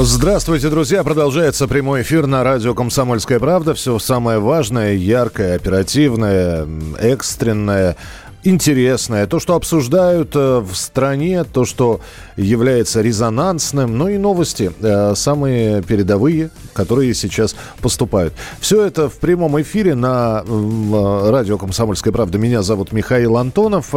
[0.00, 1.02] Здравствуйте, друзья!
[1.02, 3.74] Продолжается прямой эфир на радио «Комсомольская правда».
[3.74, 6.68] Все самое важное, яркое, оперативное,
[7.00, 7.96] экстренное–
[8.44, 12.00] интересное, то, что обсуждают э, в стране, то, что
[12.42, 18.34] является резонансным, ну и новости, э, самые передовые, которые сейчас поступают.
[18.60, 22.38] Все это в прямом эфире на э, радио «Комсомольская правда».
[22.38, 23.94] Меня зовут Михаил Антонов.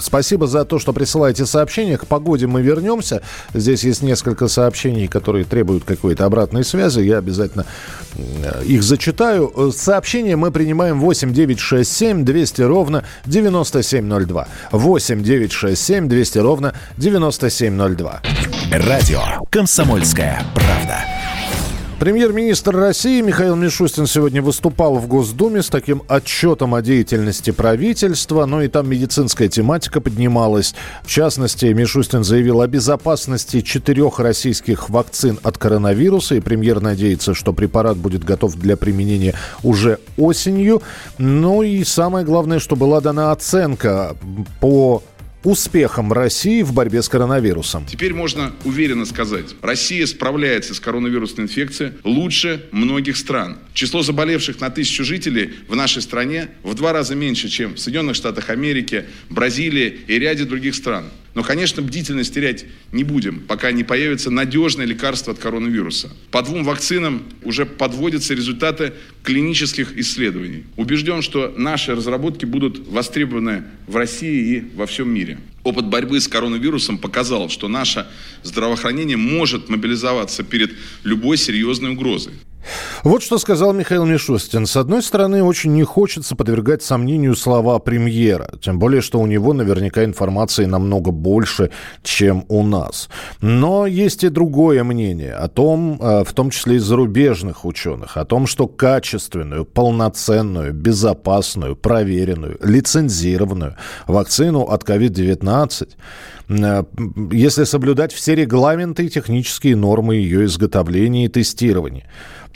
[0.00, 1.98] Спасибо за то, что присылаете сообщения.
[1.98, 3.22] К погоде мы вернемся.
[3.52, 7.00] Здесь есть несколько сообщений, которые требуют какой-то обратной связи.
[7.00, 7.66] Я обязательно
[8.64, 9.72] их зачитаю.
[9.76, 14.48] Сообщения мы принимаем 8 9 6 7 200 ровно 90 9702.
[14.72, 16.74] 8 967 200 ровно
[17.74, 18.22] 9702.
[18.70, 20.98] Радио «Комсомольская правда».
[21.98, 28.44] Премьер-министр России Михаил Мишустин сегодня выступал в Госдуме с таким отчетом о деятельности правительства.
[28.46, 30.74] Ну и там медицинская тематика поднималась.
[31.02, 36.34] В частности, Мишустин заявил о безопасности четырех российских вакцин от коронавируса.
[36.34, 40.82] И премьер надеется, что препарат будет готов для применения уже осенью.
[41.16, 44.16] Ну и самое главное, что была дана оценка
[44.60, 45.02] по
[45.44, 47.86] успехом России в борьбе с коронавирусом.
[47.86, 53.58] Теперь можно уверенно сказать, Россия справляется с коронавирусной инфекцией лучше многих стран.
[53.74, 58.16] Число заболевших на тысячу жителей в нашей стране в два раза меньше, чем в Соединенных
[58.16, 61.04] Штатах Америки, Бразилии и ряде других стран.
[61.34, 66.10] Но, конечно, бдительность терять не будем, пока не появится надежное лекарство от коронавируса.
[66.30, 68.92] По двум вакцинам уже подводятся результаты
[69.24, 70.64] клинических исследований.
[70.76, 75.38] Убежден, что наши разработки будут востребованы в России и во всем мире.
[75.64, 78.06] Опыт борьбы с коронавирусом показал, что наше
[78.42, 82.34] здравоохранение может мобилизоваться перед любой серьезной угрозой.
[83.04, 84.64] Вот что сказал Михаил Мишустин.
[84.64, 88.50] С одной стороны, очень не хочется подвергать сомнению слова премьера.
[88.62, 91.68] Тем более, что у него наверняка информации намного больше,
[92.02, 93.10] чем у нас.
[93.42, 98.24] Но есть и другое мнение о том, э, в том числе и зарубежных ученых, о
[98.24, 103.76] том, что качественную, полноценную, безопасную, проверенную, лицензированную
[104.06, 105.88] вакцину от COVID-19
[106.48, 106.84] э,
[107.32, 112.06] если соблюдать все регламенты и технические нормы ее изготовления и тестирования,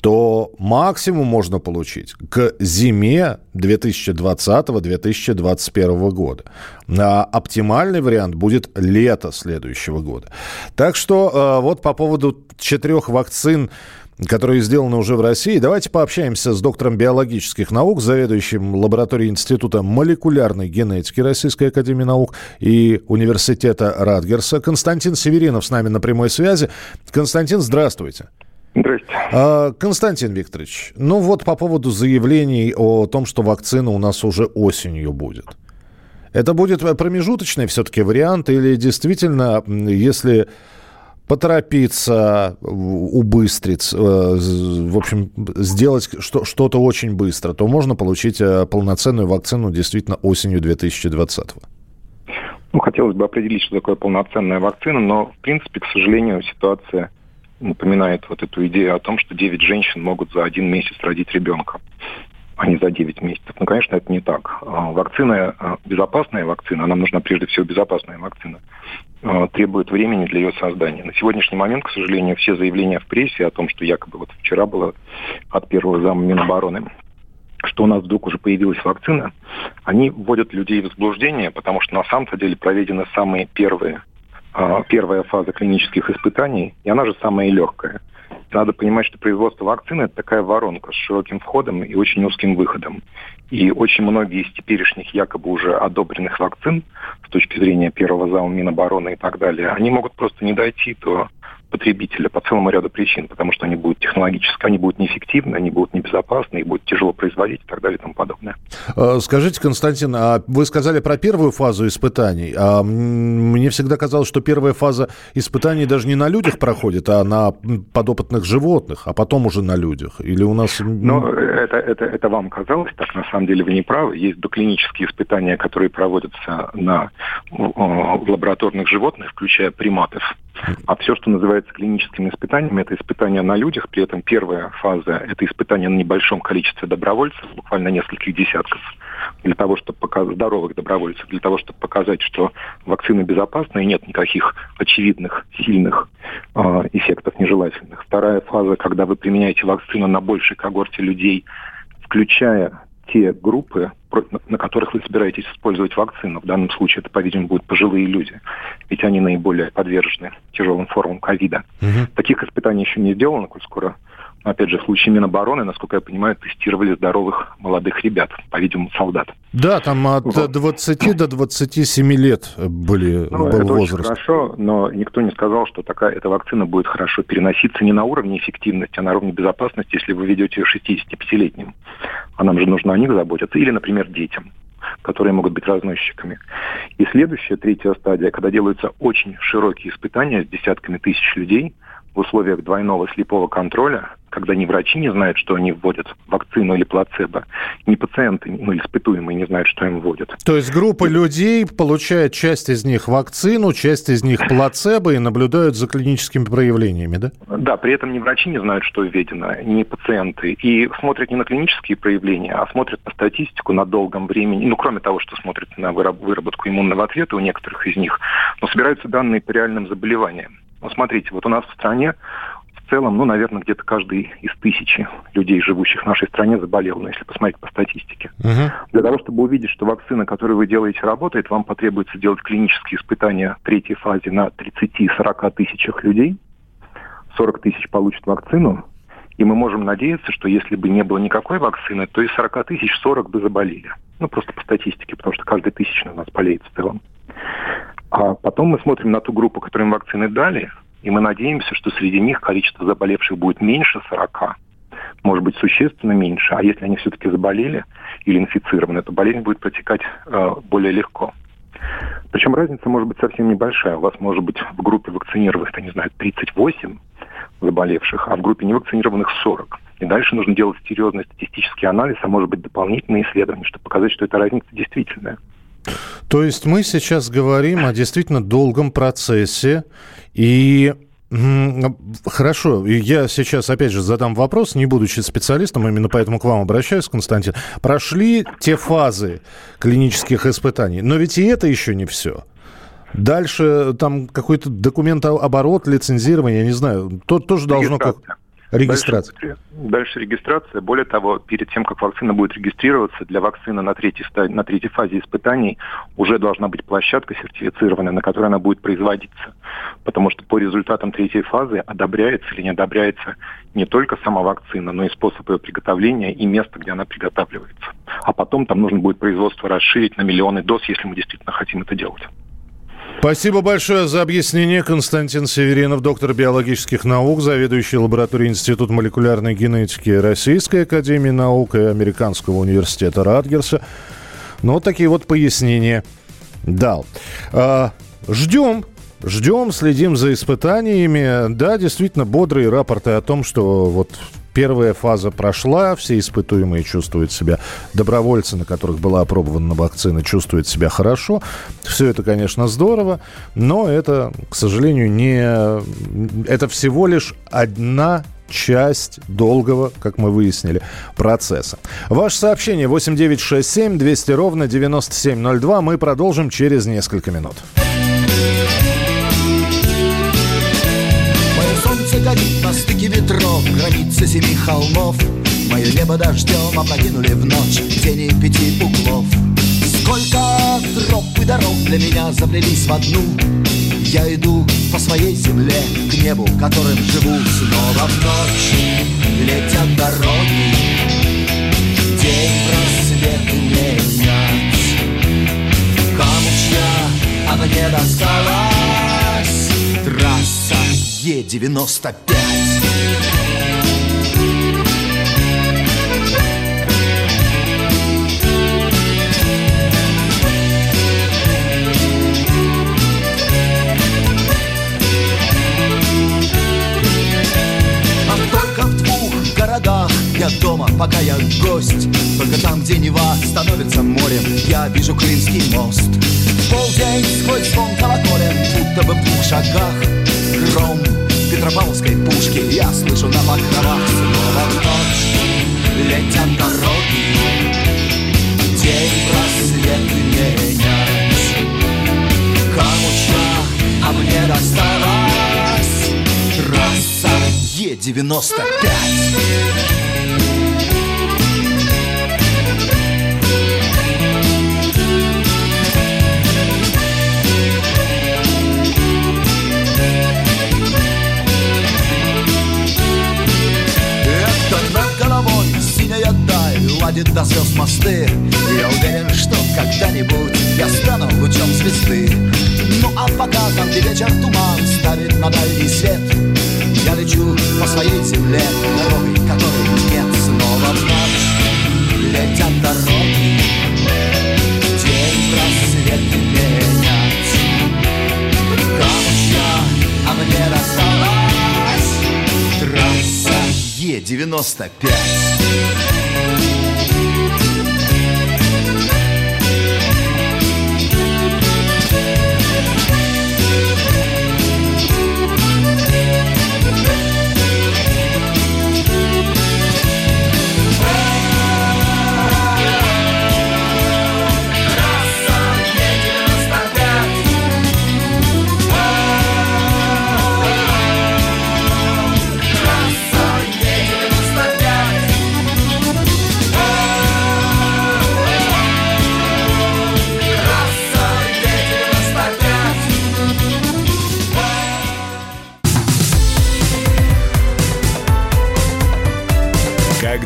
[0.00, 6.44] то максимум можно получить к зиме 2020-2021 года.
[6.96, 10.32] А оптимальный вариант будет лето следующего года.
[10.76, 13.70] Так что э, вот по поводу четырех вакцин
[14.26, 15.58] которые сделаны уже в России.
[15.58, 23.00] Давайте пообщаемся с доктором биологических наук, заведующим лабораторией Института молекулярной генетики Российской Академии Наук и
[23.06, 24.60] Университета Радгерса.
[24.60, 26.68] Константин Северинов с нами на прямой связи.
[27.12, 28.28] Константин, здравствуйте.
[28.80, 29.06] Здрасте.
[29.32, 34.44] А, Константин Викторович, ну вот по поводу заявлений о том, что вакцина у нас уже
[34.44, 35.46] осенью будет.
[36.32, 40.48] Это будет промежуточный все-таки вариант или действительно, если
[41.26, 49.70] поторопиться, убыстрить, э, в общем, сделать что-то очень быстро, то можно получить э, полноценную вакцину
[49.70, 51.54] действительно осенью 2020
[52.70, 57.10] ну, хотелось бы определить, что такое полноценная вакцина, но, в принципе, к сожалению, ситуация
[57.60, 61.80] напоминает вот эту идею о том, что 9 женщин могут за один месяц родить ребенка,
[62.56, 63.54] а не за 9 месяцев.
[63.58, 64.58] Ну, конечно, это не так.
[64.62, 68.60] А, вакцина, а, безопасная вакцина, нам нужна прежде всего безопасная вакцина,
[69.22, 71.04] а, требует времени для ее создания.
[71.04, 74.66] На сегодняшний момент, к сожалению, все заявления в прессе о том, что якобы вот вчера
[74.66, 74.94] было
[75.50, 76.90] от первого зама Минобороны,
[77.64, 79.32] что у нас вдруг уже появилась вакцина,
[79.84, 84.02] они вводят людей в заблуждение, потому что на самом-то деле проведены самые первые
[84.88, 88.00] первая фаза клинических испытаний, и она же самая легкая.
[88.50, 93.02] Надо понимать, что производство вакцины– это такая воронка с широким входом и очень узким выходом.
[93.50, 96.82] И очень многие из теперешних якобы уже одобренных вакцин
[97.26, 101.28] с точки зрения первого зала Минобороны и так далее, они могут просто не дойти до
[101.70, 105.94] потребителя по целому ряду причин, потому что они будут технологически, они будут неэффективны, они будут
[105.94, 108.56] небезопасны, их будет тяжело производить и так далее и тому подобное.
[108.96, 114.40] А, скажите, Константин, а вы сказали про первую фазу испытаний, а мне всегда казалось, что
[114.40, 117.52] первая фаза испытаний даже не на людях проходит, а на
[117.92, 120.80] подопытных животных, а потом уже на людях, или у нас...
[120.80, 123.14] Ну, это, это, это вам казалось, так?
[123.14, 127.10] На самом деле вы не правы, есть доклинические испытания, которые проводятся на
[127.50, 130.22] лабораторных животных, включая приматов,
[130.86, 133.88] а все, что называется клиническими испытаниями, это испытания на людях.
[133.88, 138.80] При этом первая фаза– это испытания на небольшом количестве добровольцев, буквально нескольких десятков.
[139.42, 142.52] для того, чтобы показать здоровых добровольцев, для того, чтобы показать, что
[142.86, 146.08] вакцина безопасна и нет никаких очевидных, сильных
[146.54, 146.60] э,
[146.92, 148.04] эффектов нежелательных.
[148.04, 151.44] Вторая фаза, когда вы применяете вакцину на большей когорте людей,
[152.02, 152.82] включая
[153.12, 153.92] те группы,
[154.48, 156.40] на которых вы собираетесь использовать вакцину.
[156.40, 158.40] В данном случае это, по-видимому, будут пожилые люди,
[158.88, 161.64] ведь они наиболее подвержены тяжелым формам ковида.
[161.82, 162.12] Угу.
[162.14, 163.96] Таких испытаний еще не сделано, коль скоро
[164.44, 169.28] опять же, в случае Минобороны, насколько я понимаю, тестировали здоровых молодых ребят, по-видимому, солдат.
[169.52, 170.50] Да, там от вот.
[170.50, 174.10] 20 до 27 лет были, ну, был это возраст.
[174.10, 178.04] Очень хорошо, но никто не сказал, что такая эта вакцина будет хорошо переноситься не на
[178.04, 181.74] уровне эффективности, а на уровне безопасности, если вы ведете ее 65-летним.
[182.36, 183.58] А нам же нужно о них заботиться.
[183.58, 184.52] Или, например, детям
[185.02, 186.38] которые могут быть разносчиками.
[186.98, 191.74] И следующая, третья стадия, когда делаются очень широкие испытания с десятками тысяч людей–
[192.18, 196.84] в условиях двойного слепого контроля, когда ни врачи не знают, что они вводят, вакцину или
[196.84, 197.44] плацебо,
[197.86, 200.32] ни пациенты, ну, испытуемые не знают, что им вводят.
[200.44, 201.08] То есть группа и...
[201.08, 207.16] людей получает часть из них вакцину, часть из них плацебо и наблюдают за клиническими проявлениями,
[207.16, 207.32] да?
[207.48, 210.52] Да, при этом ни врачи не знают, что введено, ни пациенты.
[210.52, 214.66] И смотрят не на клинические проявления, а смотрят на статистику на долгом времени.
[214.66, 218.20] Ну, кроме того, что смотрят на выработку иммунного ответа у некоторых из них,
[218.60, 220.58] но собираются данные по реальным заболеваниям.
[220.80, 222.14] Ну, смотрите, вот у нас в стране
[222.88, 227.08] в целом, ну, наверное, где-то каждый из тысячи людей, живущих в нашей стране, заболел, ну,
[227.08, 228.30] если посмотреть по статистике.
[228.40, 228.70] Uh-huh.
[228.92, 233.58] Для того, чтобы увидеть, что вакцина, которую вы делаете, работает, вам потребуется делать клинические испытания
[233.62, 236.38] третьей фазе на 30-40 тысячах людей.
[237.36, 238.86] 40 тысяч получат вакцину,
[239.36, 242.90] и мы можем надеяться, что если бы не было никакой вакцины, то из 40 тысяч
[243.02, 243.90] 40 бы заболели.
[244.18, 247.02] Ну, просто по статистике, потому что каждый тысячный у нас болеет в целом.
[248.10, 250.70] А потом мы смотрим на ту группу, которым вакцины дали,
[251.02, 254.56] и мы надеемся, что среди них количество заболевших будет меньше 40,
[255.22, 256.54] может быть, существенно меньше.
[256.54, 257.84] А если они все-таки заболели
[258.24, 261.32] или инфицированы, то болезнь будет протекать э, более легко.
[262.30, 263.96] Причем разница может быть совсем небольшая.
[263.96, 266.98] У вас может быть в группе вакцинированных, я не знаю, 38
[267.60, 269.80] заболевших, а в группе невакцинированных 40.
[270.00, 274.24] И дальше нужно делать серьезный статистический анализ, а может быть дополнительные исследования, чтобы показать, что
[274.24, 275.38] эта разница действительная.
[276.28, 279.84] То есть мы сейчас говорим о действительно долгом процессе,
[280.34, 280.94] и
[282.24, 287.06] Хорошо, я сейчас опять же задам вопрос, не будучи специалистом, именно поэтому к вам обращаюсь,
[287.06, 287.52] Константин.
[287.82, 289.42] Прошли те фазы
[289.78, 292.44] клинических испытаний, но ведь и это еще не все.
[293.12, 298.16] Дальше там какой-то документооборот, лицензирование, я не знаю, то, тоже должно как...
[298.70, 299.34] Регистрация.
[299.40, 300.80] Дальше, дальше регистрация.
[300.82, 305.20] Более того, перед тем, как вакцина будет регистрироваться, для вакцины на третьей, на третьей фазе
[305.20, 305.78] испытаний
[306.18, 309.54] уже должна быть площадка сертифицированная, на которой она будет производиться.
[310.04, 313.36] Потому что по результатам третьей фазы одобряется или не одобряется
[313.74, 317.86] не только сама вакцина, но и способ ее приготовления и место, где она приготавливается.
[318.22, 321.94] А потом там нужно будет производство расширить на миллионы доз, если мы действительно хотим это
[321.94, 322.22] делать.
[323.20, 324.84] Спасибо большое за объяснение.
[324.84, 332.58] Константин Северинов, доктор биологических наук, заведующий лабораторией Института молекулярной генетики Российской Академии Наук и Американского
[332.58, 333.82] университета Радгерса.
[334.62, 336.04] Ну, вот такие вот пояснения
[336.62, 337.06] дал.
[337.52, 337.92] А,
[338.28, 338.84] ждем
[339.24, 341.52] Ждем, следим за испытаниями.
[341.52, 344.10] Да, действительно, бодрые рапорты о том, что вот
[344.58, 347.60] Первая фаза прошла, все испытуемые чувствуют себя,
[347.94, 351.40] добровольцы, на которых была опробована вакцина, чувствуют себя хорошо.
[351.84, 353.20] Все это, конечно, здорово,
[353.54, 355.38] но это, к сожалению, не...
[356.50, 360.82] Это всего лишь одна часть долгого, как мы выяснили,
[361.14, 361.78] процесса.
[362.08, 365.80] Ваше сообщение 8967 200 ровно 9702.
[365.82, 367.54] Мы продолжим через несколько минут.
[372.20, 375.16] Горит на стыке ветров Границы семи холмов.
[375.70, 379.26] Мое небо дождем опрокинули в ночь Тени пяти углов.
[380.02, 383.22] Сколько троп и дорог для меня заплелись в одну.
[384.04, 387.36] Я иду по своей земле К небу, которым живу.
[387.58, 388.72] Снова в ночь
[389.42, 390.74] летят дороги.
[392.20, 394.88] День просвет менять
[396.16, 399.68] Кому чья она не досталась
[400.04, 400.57] Трасса
[401.20, 402.14] Е-95
[420.38, 422.08] Я дома, пока я гость.
[422.38, 424.42] Только там, где Нева становится морем.
[424.68, 426.08] Я вижу Клинский мост.
[426.70, 430.98] Полдень сквозь звон колоколен Будто бы в двух шагах Гром
[431.50, 435.26] Петропавловской пушки Я слышу на покровах Снова ночь
[436.08, 437.28] Летят дороги
[438.88, 440.80] день просвет менять.
[442.74, 443.46] Камуча,
[444.04, 445.96] а мне досталась
[446.56, 447.34] трасса
[447.76, 449.97] Е-95.
[467.00, 468.28] Ладит до звезд мосты.
[468.78, 472.30] Я уверен, что когда-нибудь я стану лучом звезды.
[473.02, 476.20] Ну а пока там, где вечер туман ставит на дальний свет.
[477.04, 478.62] Я лечу по своей земле
[478.96, 480.26] дорогой, которой нет.
[480.44, 481.48] Снова в ночь
[482.32, 483.60] Летят дороги,
[485.02, 486.20] день просвет
[490.26, 490.32] а
[492.80, 493.58] трасса
[493.96, 494.90] Е-95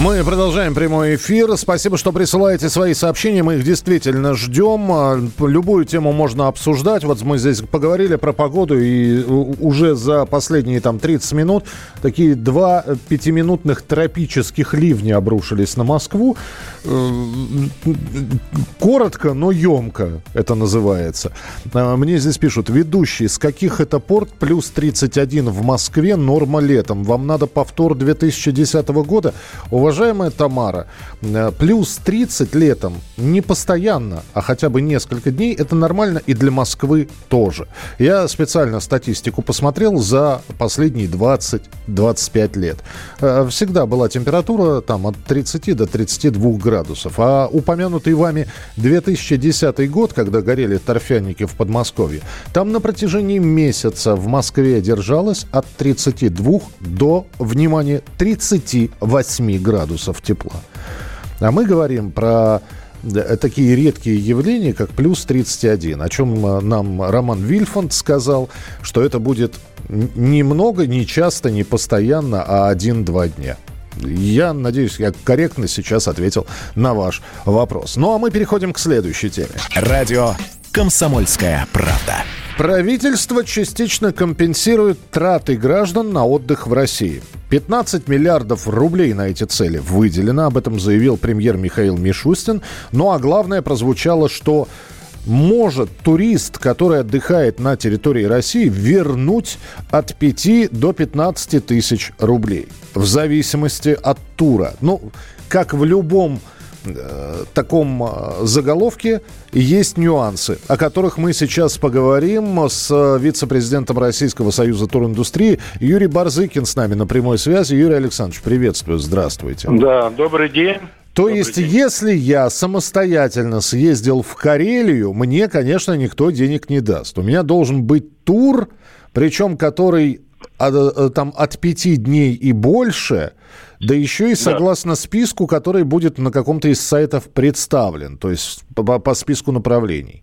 [0.00, 1.56] Мы продолжаем прямой эфир.
[1.56, 3.42] Спасибо, что присылаете свои сообщения.
[3.42, 4.92] Мы их действительно ждем.
[4.92, 7.02] А, любую тему можно обсуждать.
[7.02, 11.64] Вот мы здесь поговорили про погоду, и уже за последние там 30 минут
[12.00, 16.36] такие два пятиминутных тропических ливня обрушились на Москву.
[16.84, 17.10] Э,
[18.78, 21.32] коротко, но емко это называется.
[21.74, 27.02] А, мне здесь пишут, ведущий, с каких это порт плюс 31 в Москве, норма летом.
[27.02, 29.34] Вам надо повтор 2010 года?
[29.72, 30.86] У уважаемая Тамара,
[31.22, 36.50] э, плюс 30 летом не постоянно, а хотя бы несколько дней, это нормально и для
[36.50, 37.68] Москвы тоже.
[37.98, 42.76] Я специально статистику посмотрел за последние 20-25 лет.
[43.22, 47.14] Э, всегда была температура там от 30 до 32 градусов.
[47.16, 52.20] А упомянутый вами 2010 год, когда горели торфяники в Подмосковье,
[52.52, 60.60] там на протяжении месяца в Москве держалось от 32 до, внимание, 38 градусов градусов тепла.
[61.40, 62.60] А мы говорим про
[63.40, 68.48] такие редкие явления, как плюс 31, о чем э, нам Роман Вильфанд сказал,
[68.82, 69.54] что это будет
[69.88, 73.56] немного, не часто, не постоянно, а один-два дня.
[74.02, 77.96] Я надеюсь, я корректно сейчас ответил на ваш вопрос.
[77.96, 79.54] Ну а мы переходим к следующей теме.
[79.76, 80.34] Радио
[80.72, 82.24] «Комсомольская правда».
[82.56, 87.22] Правительство частично компенсирует траты граждан на отдых в России.
[87.50, 92.62] 15 миллиардов рублей на эти цели выделено, об этом заявил премьер Михаил Мишустин.
[92.92, 94.68] Ну а главное прозвучало, что
[95.24, 99.58] может турист, который отдыхает на территории России, вернуть
[99.90, 104.74] от 5 до 15 тысяч рублей в зависимости от тура.
[104.80, 105.12] Ну,
[105.48, 106.40] как в любом
[107.54, 114.86] таком э, заголовке есть нюансы, о которых мы сейчас поговорим с э, вице-президентом Российского союза
[114.86, 117.74] туриндустрии Юрий Барзыкин с нами на прямой связи.
[117.74, 119.68] Юрий Александрович, приветствую, здравствуйте.
[119.70, 120.78] Да, добрый день.
[121.14, 121.68] То Добрый есть, день.
[121.68, 127.18] если я самостоятельно съездил в Карелию, мне, конечно, никто денег не даст.
[127.18, 128.68] У меня должен быть тур,
[129.12, 130.20] причем который
[130.58, 133.32] там от пяти дней и больше–
[133.80, 134.96] да еще и согласно да.
[134.96, 140.22] списку, который будет на каком-то из сайтов представлен, то есть по, по списку направлений.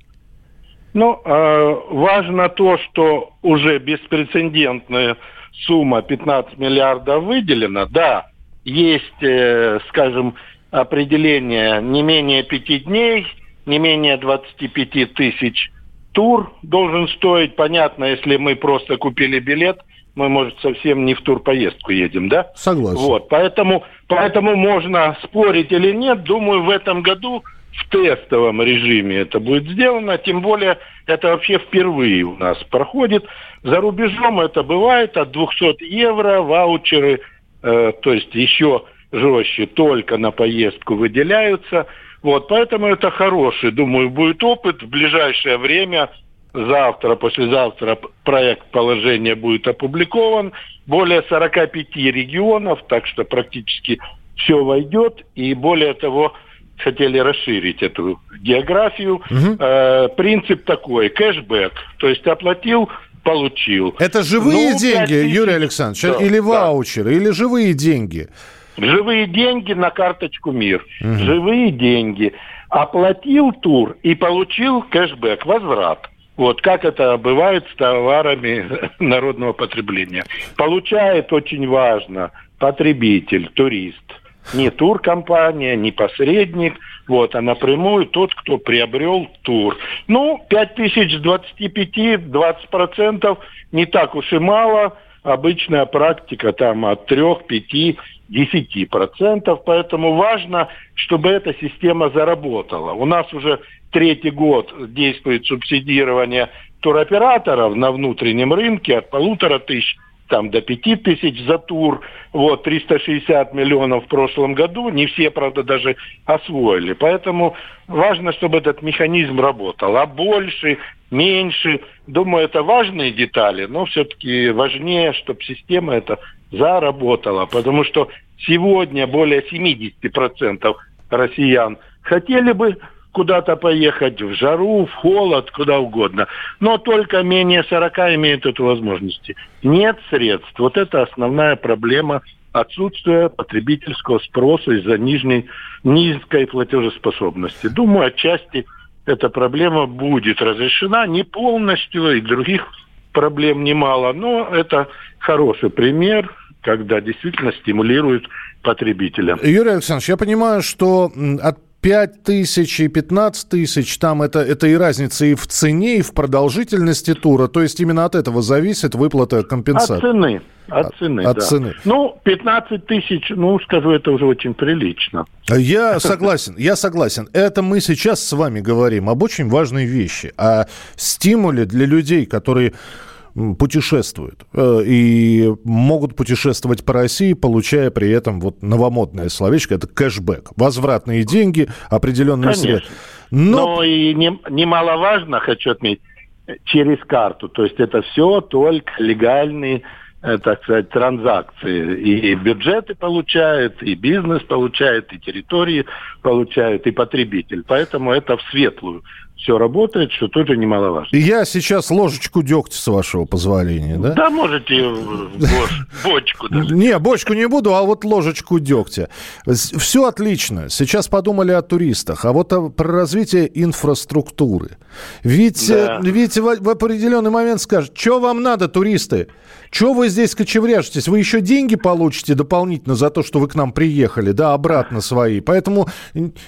[0.94, 5.18] Ну, э, важно то, что уже беспрецедентная
[5.66, 7.86] сумма 15 миллиардов выделена.
[7.86, 8.28] Да,
[8.64, 10.36] есть, э, скажем,
[10.72, 13.28] определение не менее пяти дней,
[13.66, 15.72] не менее 25 тысяч
[16.12, 17.56] тур должен стоить.
[17.56, 19.80] Понятно, если мы просто купили билет–
[20.16, 22.52] мы, может, совсем не в турпоездку едем, да?
[22.56, 23.00] Согласен.
[23.00, 26.24] Вот, поэтому, поэтому можно спорить или нет.
[26.24, 27.44] Думаю, в этом году
[27.74, 33.26] в тестовом режиме это будет сделано, тем более это вообще впервые у нас проходит.
[33.64, 37.20] За рубежом это бывает от 200 евро, ваучеры,
[37.62, 41.88] э, то есть еще жестче, только на поездку выделяются.
[42.22, 44.82] Вот, поэтому это хороший, думаю, будет опыт.
[44.82, 46.10] В ближайшее время
[46.56, 50.54] завтра, послезавтра проект положения будет опубликован.
[50.86, 54.00] Более 45 регионов, так что практически
[54.36, 55.26] все войдет.
[55.36, 56.34] И более того,
[56.78, 59.16] хотели расширить эту географию.
[59.16, 59.58] Угу.
[59.60, 62.90] Э, принцип такой, кэшбэк, то есть оплатил,
[63.24, 63.96] получил.
[64.00, 65.34] Это живые ну, деньги, тысяч...
[65.34, 67.16] Юрий Александрович, да, или ваучеры, да.
[67.16, 68.28] или живые деньги?
[68.78, 70.86] Живые деньги на карточку МИР.
[71.02, 71.14] Угу.
[71.20, 72.34] Живые деньги.
[72.70, 76.10] Оплатил тур и получил кэшбэк, возврат.
[76.38, 78.68] Вот как это бывает с товарами
[79.00, 80.26] народного потребления.
[80.58, 84.02] Получает очень важно потребитель, турист–
[84.54, 86.76] не туркомпания, не посредник,
[87.08, 89.78] вот, а напрямую тот, кто приобрел тур.
[90.08, 93.38] Ну, 5 тысяч с 25, 20%
[93.72, 94.98] не так уж и мало.
[95.24, 97.98] Обычная практика там от 3, 5,
[98.30, 102.94] 10 процентов, поэтому важно, чтобы эта система заработала.
[102.94, 103.60] У нас уже
[103.96, 106.50] третий год действует субсидирование
[106.82, 109.96] туроператоров на внутреннем рынке от полутора тысяч
[110.28, 112.02] там до 5 тысяч за тур,
[112.34, 116.94] вот, 360 миллионов в прошлом году, не все, правда, даже освоили.
[116.94, 117.56] Поэтому
[117.88, 119.96] важно, чтобы этот механизм работал.
[119.96, 120.80] А больше,
[121.12, 126.20] меньше, думаю, это важные детали, но все-таки важнее, чтобы система эта
[126.52, 127.46] заработала.
[127.46, 128.10] Потому что
[128.40, 130.76] сегодня более 70%
[131.12, 132.78] россиян хотели бы
[133.16, 136.28] куда-то поехать, в жару, в холод, куда угодно.
[136.60, 139.32] Но только менее 40 имеют эту возможность.
[139.64, 140.60] Нет средств.
[140.60, 145.46] Вот это основная проблема отсутствия потребительского спроса из-за нижней,
[145.86, 147.68] низкой платежеспособности.
[147.68, 148.66] Думаю, отчасти
[149.06, 152.68] эта проблема будет разрешена не полностью, и других
[153.14, 158.28] проблем немало, но это хороший пример, когда действительно стимулируют
[158.62, 159.38] потребителя.
[159.42, 164.74] Юрий Александрович, я понимаю, что от 5 тысяч и 15 тысяч, там это, это и
[164.76, 167.48] разница и в цене, и в продолжительности тура.
[167.48, 169.94] То есть именно от этого зависит выплата компенсации.
[169.94, 170.42] От цены.
[170.68, 171.42] От цены, от, от да.
[171.42, 171.74] цены.
[171.86, 175.26] Ну, 15 тысяч, ну, скажу, это уже очень прилично.
[175.48, 177.30] Я согласен, я согласен.
[177.34, 182.74] Это мы сейчас с вами говорим об очень важной вещи, о стимуле для людей, которые
[183.60, 190.52] путешествуют э, и могут путешествовать по России, получая при этом вот новомодное словечко, это кэшбэк,
[190.56, 192.64] возвратные деньги, определенные Конечно.
[192.64, 192.96] средства.
[193.32, 193.76] Но...
[193.76, 196.04] Но и не, немаловажно, хочу отметить,
[196.64, 197.50] через карту.
[197.50, 199.82] То есть это все только легальные
[200.26, 202.00] Э, так сказать, транзакции.
[202.00, 205.86] И бюджеты получают, и бизнес получает, и территории
[206.24, 207.64] получают, и потребитель.
[207.68, 209.04] Поэтому это в светлую
[209.38, 211.16] все работает, что тоже немаловажно.
[211.16, 214.14] Я сейчас ложечку дегтя, с вашего позволения, да?
[214.14, 214.92] Да, можете
[216.04, 216.74] бочку даже.
[216.76, 219.10] Не, бочку не буду, а вот ложечку дегтя.
[219.46, 220.70] Все отлично.
[220.70, 224.78] Сейчас подумали о туристах, а вот про развитие инфраструктуры.
[225.24, 226.00] Ведь, да.
[226.02, 229.28] ведь в, в определенный момент скажут, что вам надо, туристы?
[229.70, 231.10] Что вы здесь кочевряжетесь?
[231.10, 235.42] Вы еще деньги получите дополнительно за то, что вы к нам приехали, да, обратно свои.
[235.42, 235.90] Поэтому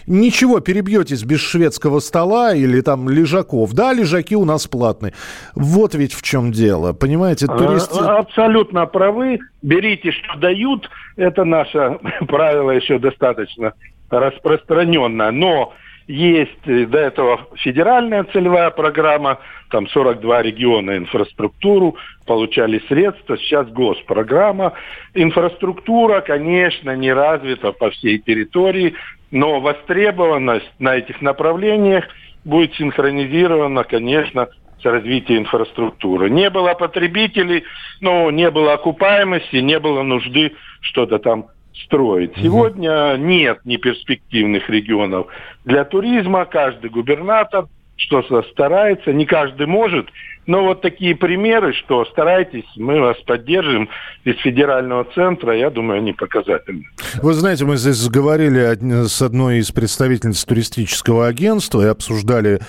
[0.06, 3.74] ничего, перебьетесь без шведского стола или там лежаков.
[3.74, 5.14] Да, лежаки у нас платные.
[5.56, 6.94] Вот ведь в чем дело.
[6.94, 8.00] Понимаете, а, туристы...
[8.00, 9.40] Абсолютно правы.
[9.62, 10.90] Берите, что дают.
[11.16, 13.74] Это наше правило еще достаточно
[14.10, 15.32] распространенное.
[15.32, 15.74] Но
[16.08, 24.74] есть э, до этого федеральная целевая программа, там 42 региона инфраструктуру получали средства, сейчас госпрограмма.
[25.14, 28.96] Инфраструктура, конечно, не развита по всей территории,
[29.32, 32.06] но востребованность на этих направлениях
[32.46, 34.48] будет синхронизирована, конечно,
[34.82, 36.30] с развитием инфраструктуры.
[36.30, 37.64] Не было потребителей,
[38.00, 41.48] ну, не было окупаемости, не было нужды что-то там
[41.86, 42.34] строить.
[42.38, 45.28] Сегодня нет неперспективных регионов
[45.66, 46.46] для туризма.
[46.46, 50.08] Каждый губернатор что старается, не каждый может,
[50.48, 53.90] но вот такие примеры, что старайтесь, мы вас поддержим
[54.24, 56.86] из федерального центра, я думаю, они показательны.
[57.22, 62.62] Вы знаете, мы здесь говорили с одной из представительниц туристического агентства и обсуждали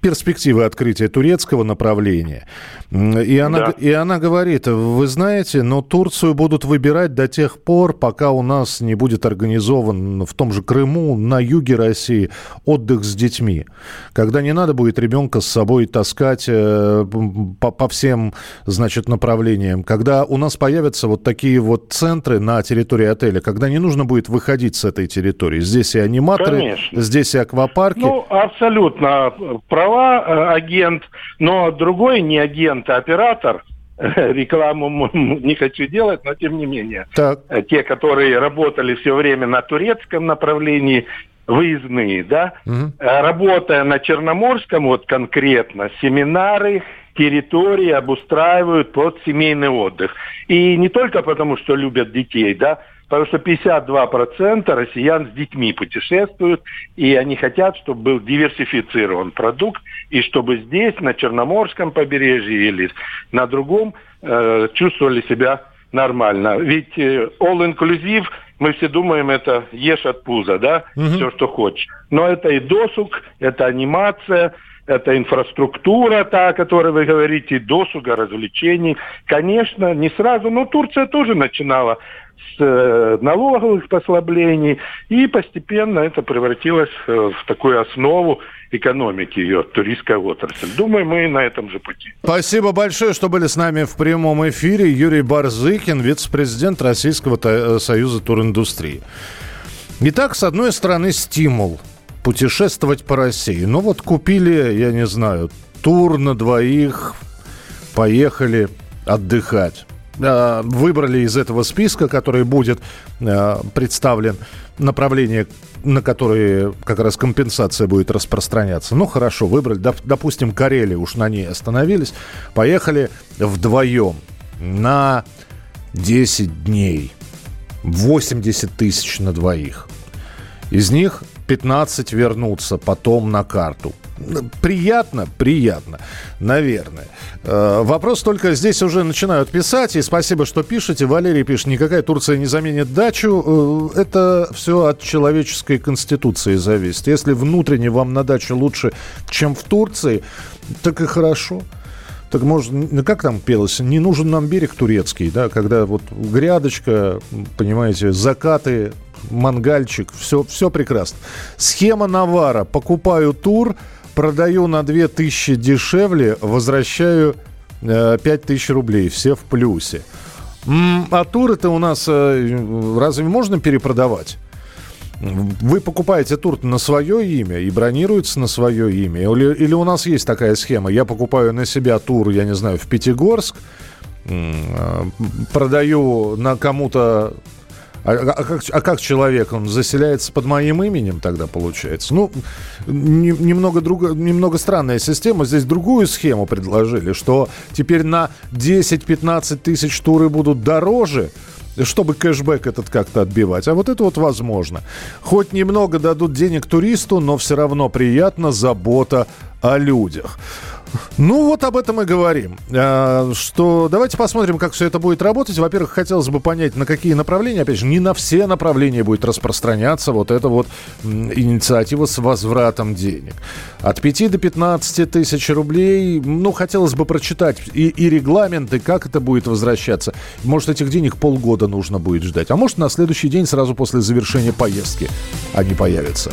[0.00, 2.46] перспективы открытия турецкого направления.
[2.90, 3.70] И она, да.
[3.78, 8.80] и она говорит, вы знаете, но Турцию будут выбирать до тех пор, пока у нас
[8.80, 12.30] не будет организован в том же Крыму, на юге России,
[12.64, 13.66] отдых с детьми.
[14.12, 17.04] Когда не надо будет ребенка с собой таскать э,
[17.60, 18.34] по, по всем,
[18.66, 19.84] значит, направлениям.
[19.84, 24.28] Когда у нас появятся вот такие вот центры на территории отеля, когда не нужно будет
[24.28, 25.60] выходить с этой территории.
[25.60, 27.00] Здесь и аниматоры, Конечно.
[27.00, 28.00] здесь и аквапарки.
[28.00, 29.32] Ну, абсолютно
[29.90, 31.02] права э, агент,
[31.38, 33.64] но другой не агент, клиент, оператор,
[33.98, 37.06] рекламу не хочу делать, но тем не менее.
[37.14, 37.40] Так.
[37.68, 41.06] Те, которые работали все время на турецком направлении,
[41.46, 42.92] выездные, да, угу.
[42.98, 46.82] работая на Черноморском, вот конкретно, семинары,
[47.16, 50.14] территории обустраивают под семейный отдых.
[50.46, 52.78] И не только потому, что любят детей, да,
[53.10, 56.62] потому что 52% россиян с детьми путешествуют,
[56.96, 62.90] и они хотят, чтобы был диверсифицирован продукт, и чтобы здесь, на Черноморском побережье или
[63.32, 66.58] на другом, э, чувствовали себя нормально.
[66.58, 68.26] Ведь э, all-inclusive,
[68.60, 71.06] мы все думаем, это ешь от пуза, да, угу.
[71.06, 71.88] все, что хочешь.
[72.10, 74.54] Но это и досуг, это анимация,
[74.90, 78.96] это инфраструктура, та, о которой вы говорите, досуга, развлечений.
[79.26, 81.98] Конечно, не сразу, но Турция тоже начинала
[82.36, 88.40] с э, налоговых послаблений, и постепенно это превратилось э, в такую основу
[88.72, 90.66] экономики ее, туристская отрасль.
[90.76, 92.12] Думаю, мы на этом же пути.
[92.24, 94.90] Спасибо большое, что были с нами в прямом эфире.
[94.90, 99.00] Юрий Барзыкин, вице-президент Российского э, союза туриндустрии.
[100.00, 101.78] Итак, с одной стороны, стимул
[102.22, 103.64] путешествовать по России.
[103.64, 105.50] Ну вот купили, я не знаю,
[105.82, 107.14] тур на двоих,
[107.94, 108.68] поехали
[109.06, 109.86] отдыхать.
[110.22, 112.80] А, выбрали из этого списка, который будет
[113.20, 114.36] а, представлен,
[114.78, 115.46] направление,
[115.84, 118.94] на которое как раз компенсация будет распространяться.
[118.94, 122.12] Ну, хорошо, выбрали, допустим, Карелия, уж на ней остановились.
[122.54, 124.16] Поехали вдвоем
[124.58, 125.24] на
[125.94, 127.12] 10 дней.
[127.82, 129.88] 80 тысяч на двоих.
[130.70, 133.92] Из них 15 вернутся потом на карту.
[134.62, 135.98] Приятно, приятно,
[136.38, 137.08] наверное.
[137.42, 141.06] Э, вопрос только здесь уже начинают писать, и спасибо, что пишете.
[141.06, 143.90] Валерий пишет, никакая Турция не заменит дачу.
[143.96, 147.08] Э, это все от человеческой конституции зависит.
[147.08, 148.92] Если внутренне вам на даче лучше,
[149.28, 150.22] чем в Турции,
[150.82, 151.62] так и хорошо.
[152.30, 157.18] Так может, ну как там пелось, не нужен нам берег турецкий, да, когда вот грядочка,
[157.56, 158.92] понимаете, закаты,
[159.30, 161.18] мангальчик, все, все прекрасно.
[161.56, 162.64] Схема Навара.
[162.64, 163.76] Покупаю тур,
[164.14, 167.36] продаю на 2000 дешевле, возвращаю
[167.82, 169.08] э, 5000 рублей.
[169.08, 170.02] Все в плюсе.
[171.10, 174.38] А тур это у нас э, разве можно перепродавать?
[175.20, 179.20] Вы покупаете тур на свое имя и бронируется на свое имя?
[179.20, 180.90] Или, или у нас есть такая схема?
[180.90, 183.56] Я покупаю на себя тур, я не знаю, в Пятигорск,
[184.24, 185.04] э,
[185.52, 187.34] продаю на кому-то
[188.04, 189.52] а, а, а, как, а как человек?
[189.52, 192.14] Он заселяется под моим именем тогда получается?
[192.14, 192.30] Ну,
[192.86, 195.44] не, немного, друг, немного странная система.
[195.44, 201.30] Здесь другую схему предложили, что теперь на 10-15 тысяч туры будут дороже,
[201.82, 203.68] чтобы кэшбэк этот как-то отбивать.
[203.68, 204.82] А вот это вот возможно.
[205.20, 209.26] Хоть немного дадут денег туристу, но все равно приятно забота
[209.60, 210.38] о людях.
[211.18, 212.56] Ну, вот об этом и говорим.
[212.72, 215.58] А, что давайте посмотрим, как все это будет работать.
[215.58, 217.62] Во-первых, хотелось бы понять, на какие направления.
[217.62, 220.66] Опять же, не на все направления будет распространяться вот эта вот
[221.04, 223.34] инициатива с возвратом денег.
[223.80, 229.20] От 5 до 15 тысяч рублей, ну, хотелось бы прочитать и, и регламенты, как это
[229.20, 230.14] будет возвращаться.
[230.44, 232.50] Может, этих денег полгода нужно будет ждать.
[232.50, 235.08] А может, на следующий день, сразу после завершения поездки,
[235.54, 236.32] они появятся.